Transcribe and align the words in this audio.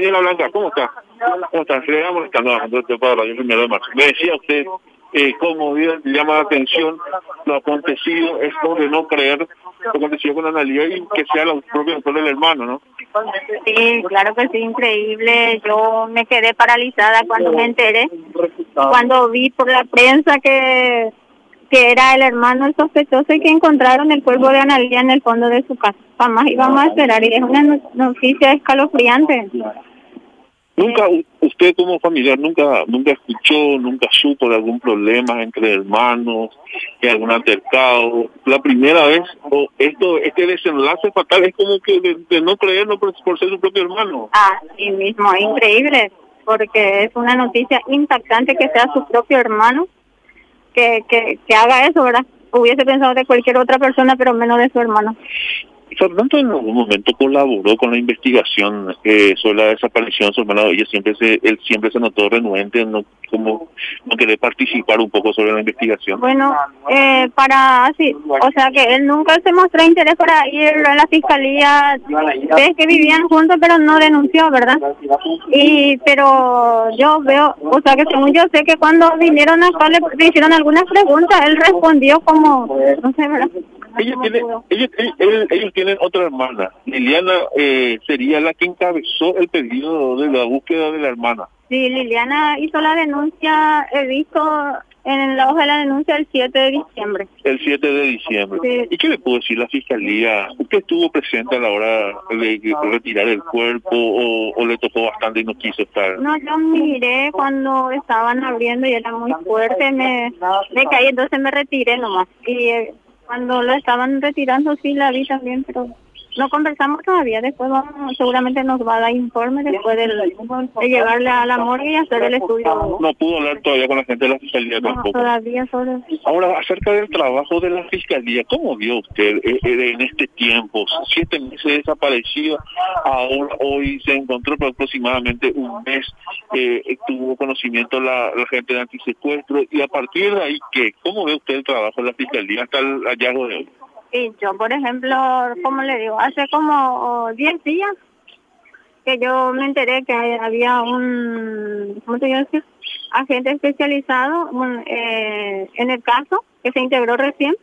Señora 0.00 0.20
Blanca, 0.20 0.50
¿cómo 0.50 0.68
está? 0.68 0.90
¿Cómo 1.50 1.62
está? 1.62 1.82
Se 1.82 1.92
le 1.92 2.02
va 2.02 2.12
molestando 2.12 2.54
a 2.54 2.66
de 2.66 2.98
Pablo, 2.98 3.24
yo 3.26 3.34
de 3.34 3.68
marzo. 3.68 3.86
Me 3.94 4.06
decía 4.06 4.34
usted 4.34 4.64
eh, 5.12 5.34
cómo 5.38 5.76
llama 5.76 6.34
la 6.36 6.40
atención 6.40 6.96
lo 7.44 7.56
acontecido, 7.56 8.40
esto 8.40 8.76
de 8.76 8.88
no 8.88 9.06
creer 9.06 9.46
lo 9.84 9.90
acontecido 9.90 10.34
con 10.34 10.46
Analia 10.46 10.86
y 10.86 11.04
que 11.14 11.26
sea 11.34 11.44
la 11.44 11.60
propia 11.60 11.96
autor 11.96 12.14
del 12.14 12.28
hermano, 12.28 12.64
¿no? 12.64 12.82
Sí, 13.66 14.02
claro 14.08 14.34
que 14.34 14.48
sí, 14.48 14.58
increíble. 14.58 15.60
Yo 15.66 16.06
me 16.08 16.24
quedé 16.24 16.54
paralizada 16.54 17.22
cuando 17.28 17.52
me 17.52 17.66
enteré, 17.66 18.08
cuando 18.72 19.28
vi 19.28 19.50
por 19.50 19.70
la 19.70 19.84
prensa 19.84 20.38
que 20.38 21.12
que 21.70 21.92
era 21.92 22.14
el 22.16 22.22
hermano 22.22 22.66
el 22.66 22.74
sospechoso 22.74 23.32
y 23.32 23.40
que 23.40 23.48
encontraron 23.48 24.10
el 24.10 24.24
cuerpo 24.24 24.48
de 24.48 24.58
Analia 24.58 25.00
en 25.00 25.10
el 25.10 25.22
fondo 25.22 25.48
de 25.48 25.64
su 25.68 25.76
casa. 25.76 25.96
Jamás 26.18 26.46
íbamos 26.48 26.80
a 26.80 26.86
esperar 26.86 27.22
y 27.22 27.32
es 27.32 27.42
una 27.42 27.78
noticia 27.94 28.52
escalofriante. 28.52 29.48
Nunca, 30.80 31.06
usted 31.40 31.74
como 31.76 32.00
familiar, 32.00 32.38
nunca 32.38 32.84
nunca 32.86 33.12
escuchó, 33.12 33.78
nunca 33.78 34.08
supo 34.10 34.48
de 34.48 34.54
algún 34.54 34.80
problema 34.80 35.42
entre 35.42 35.74
hermanos, 35.74 36.48
de 37.02 37.10
algún 37.10 37.30
altercado. 37.30 38.30
La 38.46 38.60
primera 38.60 39.04
vez, 39.06 39.20
o 39.42 39.68
esto 39.78 40.16
este 40.16 40.46
desenlace 40.46 41.12
fatal 41.12 41.44
es 41.44 41.54
como 41.54 41.78
que 41.80 42.00
de, 42.00 42.40
no 42.40 42.56
creerlo 42.56 42.98
por, 42.98 43.12
por, 43.22 43.38
ser 43.38 43.50
su 43.50 43.60
propio 43.60 43.82
hermano. 43.82 44.30
Ah, 44.32 44.58
sí 44.78 44.90
mismo, 44.90 45.30
increíble, 45.36 46.10
porque 46.46 47.04
es 47.04 47.10
una 47.14 47.34
noticia 47.34 47.82
impactante 47.88 48.56
que 48.56 48.70
sea 48.70 48.90
su 48.94 49.06
propio 49.06 49.36
hermano 49.36 49.86
que, 50.72 51.04
que, 51.10 51.38
que 51.46 51.54
haga 51.54 51.88
eso, 51.88 52.02
¿verdad? 52.02 52.24
Hubiese 52.52 52.86
pensado 52.86 53.12
de 53.12 53.26
cualquier 53.26 53.58
otra 53.58 53.78
persona, 53.78 54.16
pero 54.16 54.32
menos 54.32 54.56
de 54.56 54.70
su 54.70 54.80
hermano. 54.80 55.14
Fernando 56.00 56.38
en 56.38 56.46
algún 56.46 56.74
momento 56.74 57.12
colaboró 57.12 57.76
con 57.76 57.90
la 57.90 57.98
investigación 57.98 58.96
eh, 59.04 59.34
sobre 59.36 59.56
la 59.58 59.64
desaparición 59.66 60.30
de 60.30 60.34
su 60.34 60.40
hermano. 60.40 60.68
Ella 60.68 60.86
siempre 60.86 61.14
se, 61.14 61.38
él 61.42 61.60
siempre 61.62 61.90
se 61.90 62.00
notó 62.00 62.30
renuente, 62.30 62.86
no 62.86 63.04
como 63.30 63.68
no 64.06 64.16
querer 64.16 64.38
participar 64.38 64.98
un 64.98 65.10
poco 65.10 65.32
sobre 65.34 65.52
la 65.52 65.60
investigación. 65.60 66.18
Bueno, 66.18 66.56
eh, 66.88 67.28
para 67.34 67.86
así, 67.86 68.16
o 68.26 68.50
sea 68.54 68.70
que 68.72 68.82
él 68.94 69.06
nunca 69.06 69.36
se 69.44 69.52
mostró 69.52 69.84
interés 69.84 70.16
para 70.16 70.48
ir 70.48 70.70
a 70.86 70.94
la 70.94 71.06
fiscalía. 71.06 72.00
Ves 72.56 72.70
que 72.76 72.86
vivían 72.86 73.28
juntos, 73.28 73.58
pero 73.60 73.78
no 73.78 73.98
denunció, 73.98 74.50
¿verdad? 74.50 74.78
Y 75.52 75.98
pero 75.98 76.88
yo 76.96 77.20
veo, 77.20 77.54
o 77.60 77.80
sea 77.84 77.94
que 77.94 78.04
según 78.10 78.32
yo 78.32 78.42
sé 78.52 78.64
que 78.64 78.76
cuando 78.78 79.16
vinieron 79.18 79.62
acá 79.62 79.88
le 79.90 80.26
hicieron 80.26 80.52
algunas 80.52 80.84
preguntas, 80.84 81.40
él 81.46 81.56
respondió 81.56 82.20
como, 82.20 82.78
no 83.02 83.12
sé, 83.12 83.28
¿verdad? 83.28 83.50
Ella 83.98 84.14
tiene, 84.22 84.42
ellos, 84.68 84.90
ellos, 85.50 85.72
tienen 85.72 85.98
otra 86.00 86.24
hermana. 86.24 86.70
Liliana 86.86 87.32
eh, 87.56 87.98
sería 88.06 88.40
la 88.40 88.54
que 88.54 88.66
encabezó 88.66 89.36
el 89.36 89.48
pedido 89.48 90.16
de 90.16 90.28
la 90.28 90.44
búsqueda 90.44 90.90
de 90.92 90.98
la 90.98 91.08
hermana. 91.08 91.48
Sí, 91.68 91.88
Liliana 91.88 92.58
hizo 92.58 92.80
la 92.80 92.94
denuncia, 92.94 93.86
he 93.92 94.06
visto 94.06 94.40
en 95.04 95.36
la 95.36 95.50
hoja 95.50 95.62
de 95.62 95.66
la 95.66 95.78
denuncia 95.78 96.16
el 96.16 96.26
7 96.30 96.58
de 96.58 96.70
diciembre. 96.70 97.28
El 97.44 97.58
7 97.58 97.92
de 97.92 98.02
diciembre. 98.02 98.88
¿Y 98.90 98.98
qué 98.98 99.08
le 99.08 99.18
pudo 99.18 99.36
decir 99.36 99.58
la 99.58 99.68
fiscalía? 99.68 100.48
¿Usted 100.58 100.78
estuvo 100.78 101.10
presente 101.10 101.56
a 101.56 101.60
la 101.60 101.70
hora 101.70 102.12
de 102.30 102.74
retirar 102.82 103.28
el 103.28 103.42
cuerpo 103.42 103.90
o, 103.92 104.66
le 104.66 104.76
tocó 104.78 105.04
bastante 105.04 105.40
y 105.40 105.44
no 105.44 105.54
quiso 105.54 105.82
estar? 105.82 106.18
No, 106.18 106.36
yo 106.38 106.58
miré 106.58 107.30
cuando 107.32 107.90
estaban 107.90 108.44
abriendo 108.44 108.86
y 108.86 108.92
era 108.92 109.12
muy 109.12 109.32
fuerte, 109.44 109.90
me, 109.90 110.32
me 110.72 110.84
caí, 110.86 111.06
entonces 111.06 111.40
me 111.40 111.50
retiré 111.50 111.96
nomás. 111.96 112.28
Y 112.46 112.68
eh, 112.68 112.94
cuando 113.30 113.62
lo 113.62 113.74
estaban 113.74 114.20
retirando 114.20 114.74
sí 114.82 114.92
la 114.92 115.12
vi 115.12 115.24
también, 115.24 115.62
pero 115.62 115.86
no 116.40 116.48
conversamos 116.48 117.02
todavía, 117.02 117.42
después 117.42 117.68
vamos, 117.68 118.16
seguramente 118.16 118.64
nos 118.64 118.80
va 118.80 118.96
a 118.96 119.00
dar 119.00 119.12
informe 119.12 119.62
después 119.62 119.94
de, 119.94 120.08
llevarle 120.88 121.28
a 121.28 121.44
la 121.44 121.58
morgue 121.58 121.92
y 121.92 121.96
hacer 121.96 122.22
el 122.22 122.34
estudio. 122.34 122.98
No 122.98 123.12
pudo 123.12 123.36
hablar 123.36 123.60
todavía 123.60 123.86
con 123.86 123.98
la 123.98 124.04
gente 124.04 124.24
de 124.24 124.30
la 124.32 124.38
fiscalía 124.38 124.80
tampoco. 124.80 125.12
todavía 125.12 125.66
solo. 125.70 126.02
Ahora, 126.24 126.58
acerca 126.58 126.92
del 126.92 127.10
trabajo 127.10 127.60
de 127.60 127.68
la 127.68 127.84
fiscalía, 127.90 128.42
¿cómo 128.44 128.74
vio 128.74 129.00
usted 129.00 129.36
eh, 129.44 129.58
eh, 129.62 129.90
en 129.92 130.00
este 130.00 130.28
tiempo? 130.28 130.86
Siete 131.08 131.38
meses 131.38 131.84
desaparecido, 131.84 132.56
ahora 133.04 133.54
hoy 133.60 134.00
se 134.00 134.14
encontró 134.14 134.56
por 134.56 134.68
aproximadamente 134.68 135.52
un 135.54 135.82
mes, 135.84 136.06
eh, 136.54 136.96
tuvo 137.06 137.36
conocimiento 137.36 138.00
la, 138.00 138.34
la 138.34 138.46
gente 138.46 138.72
de 138.72 138.80
antisecuestro 138.80 139.62
y 139.70 139.82
a 139.82 139.88
partir 139.88 140.34
de 140.34 140.42
ahí, 140.42 140.58
¿qué? 140.72 140.92
¿Cómo 141.02 141.26
ve 141.26 141.34
usted 141.34 141.56
el 141.56 141.64
trabajo 141.64 142.00
de 142.00 142.08
la 142.08 142.14
fiscalía 142.14 142.62
hasta 142.62 142.78
el 142.78 143.02
hallazgo 143.04 143.46
de 143.46 143.56
hoy? 143.56 143.68
Y 144.12 144.32
yo, 144.40 144.56
por 144.56 144.72
ejemplo, 144.72 145.16
como 145.62 145.82
le 145.82 145.98
digo, 145.98 146.18
hace 146.18 146.48
como 146.50 147.30
10 147.34 147.64
días 147.64 147.92
que 149.04 149.18
yo 149.18 149.52
me 149.52 149.66
enteré 149.66 150.04
que 150.04 150.12
había 150.12 150.82
un, 150.82 152.02
¿cómo 152.04 152.18
te 152.18 152.26
decir? 152.26 152.64
Agente 153.12 153.52
especializado 153.52 154.50
eh, 154.86 155.68
en 155.74 155.90
el 155.90 156.02
caso 156.02 156.44
que 156.62 156.70
se 156.72 156.80
integró 156.80 157.16
recién 157.16 157.54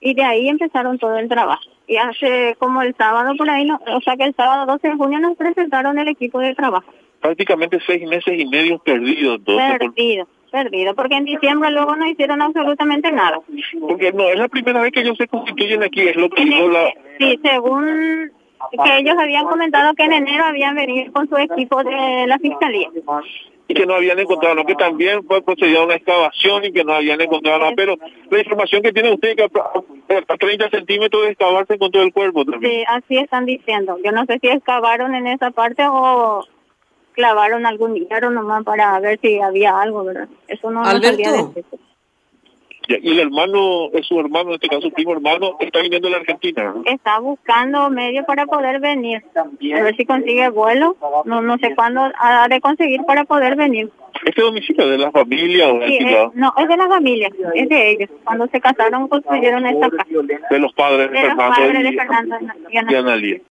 y 0.00 0.14
de 0.14 0.22
ahí 0.22 0.48
empezaron 0.48 0.98
todo 0.98 1.18
el 1.18 1.28
trabajo. 1.28 1.62
Y 1.86 1.96
hace 1.96 2.56
como 2.58 2.82
el 2.82 2.94
sábado 2.96 3.34
por 3.36 3.50
ahí, 3.50 3.68
o 3.70 4.00
sea 4.00 4.16
que 4.16 4.24
el 4.24 4.34
sábado 4.34 4.66
12 4.72 4.88
de 4.88 4.96
junio 4.96 5.18
nos 5.18 5.36
presentaron 5.36 5.98
el 5.98 6.08
equipo 6.08 6.38
de 6.38 6.54
trabajo. 6.54 6.92
Prácticamente 7.20 7.78
seis 7.86 8.08
meses 8.08 8.38
y 8.38 8.46
medio 8.46 8.78
perdidos. 8.78 9.40
Perdidos 9.44 10.28
perdido, 10.50 10.94
porque 10.94 11.16
en 11.16 11.24
diciembre 11.24 11.70
luego 11.70 11.96
no 11.96 12.06
hicieron 12.06 12.42
absolutamente 12.42 13.10
nada. 13.12 13.38
Porque 13.80 14.12
no, 14.12 14.28
es 14.28 14.36
la 14.36 14.48
primera 14.48 14.82
vez 14.82 14.92
que 14.92 15.00
ellos 15.00 15.16
se 15.16 15.28
constituyen 15.28 15.82
aquí, 15.82 16.00
es 16.00 16.16
lo 16.16 16.28
que 16.28 16.44
dijo 16.44 16.68
la... 16.68 16.92
Sí, 17.18 17.38
según 17.42 18.30
que 18.70 18.98
ellos 18.98 19.16
habían 19.18 19.46
comentado 19.46 19.94
que 19.94 20.04
en 20.04 20.12
enero 20.12 20.44
habían 20.44 20.74
venido 20.74 21.12
con 21.12 21.28
su 21.28 21.36
equipo 21.36 21.82
de 21.82 22.26
la 22.26 22.38
fiscalía. 22.38 22.88
Y 23.68 23.74
que 23.74 23.86
no 23.86 23.94
habían 23.94 24.18
encontrado, 24.18 24.56
no, 24.56 24.66
que 24.66 24.74
también 24.74 25.24
fue 25.24 25.42
procedida 25.42 25.84
una 25.84 25.94
excavación 25.94 26.64
y 26.64 26.72
que 26.72 26.84
no 26.84 26.92
habían 26.92 27.20
encontrado 27.20 27.60
nada, 27.60 27.72
pero 27.76 27.96
la 28.28 28.38
información 28.38 28.82
que 28.82 28.92
tiene 28.92 29.12
usted 29.12 29.36
que 29.36 29.44
a 29.44 30.36
30 30.36 30.70
centímetros 30.70 31.22
de 31.22 31.30
excavarse 31.30 31.78
con 31.78 31.90
todo 31.90 32.02
el 32.02 32.12
cuerpo 32.12 32.44
también. 32.44 32.72
Sí, 32.72 32.84
así 32.88 33.16
están 33.18 33.46
diciendo. 33.46 33.96
Yo 34.04 34.10
no 34.10 34.26
sé 34.26 34.38
si 34.40 34.48
excavaron 34.48 35.14
en 35.14 35.28
esa 35.28 35.52
parte 35.52 35.84
o 35.86 36.44
clavaron 37.20 37.66
algún 37.66 37.92
dinero 37.92 38.30
nomás 38.30 38.64
para 38.64 38.98
ver 38.98 39.18
si 39.20 39.38
había 39.40 39.78
algo, 39.78 40.04
¿verdad? 40.04 40.28
Eso 40.48 40.70
no, 40.70 40.82
no 40.82 41.02
salía 41.02 41.32
de 41.32 41.64
y 42.88 43.10
el 43.10 43.20
hermano, 43.20 43.90
es 43.92 44.06
su 44.06 44.18
hermano, 44.18 44.48
en 44.48 44.54
este 44.54 44.68
caso 44.68 44.82
su 44.82 44.92
primo 44.92 45.12
hermano, 45.12 45.56
está 45.60 45.80
viniendo 45.80 46.08
a 46.08 46.10
la 46.10 46.16
Argentina. 46.16 46.74
Está 46.86 47.20
buscando 47.20 47.88
medios 47.88 48.24
para 48.26 48.46
poder 48.46 48.80
venir. 48.80 49.22
A 49.36 49.82
ver 49.82 49.96
si 49.96 50.04
consigue 50.04 50.48
vuelo. 50.48 50.96
No 51.24 51.40
no 51.40 51.56
sé 51.58 51.74
cuándo 51.76 52.10
ha 52.18 52.48
de 52.48 52.60
conseguir 52.60 53.02
para 53.04 53.24
poder 53.24 53.54
venir. 53.54 53.90
¿Este 54.24 54.42
domicilio 54.42 54.88
de 54.88 54.98
la 54.98 55.10
familia 55.12 55.68
o 55.68 55.80
sí, 55.86 55.98
No, 56.34 56.52
es 56.58 56.68
de 56.68 56.76
la 56.76 56.88
familia, 56.88 57.30
es 57.54 57.68
de 57.68 57.90
ellos. 57.90 58.10
Cuando 58.24 58.48
se 58.48 58.60
casaron 58.60 59.08
construyeron 59.08 59.66
esta 59.66 59.88
casa. 59.88 60.04
De 60.50 60.58
los 60.58 60.72
padres 60.72 61.10
de, 61.10 61.20
Fernando, 61.20 61.60
y, 61.60 61.82
de 61.82 61.92
Fernando 61.92 62.36
y, 63.18 63.38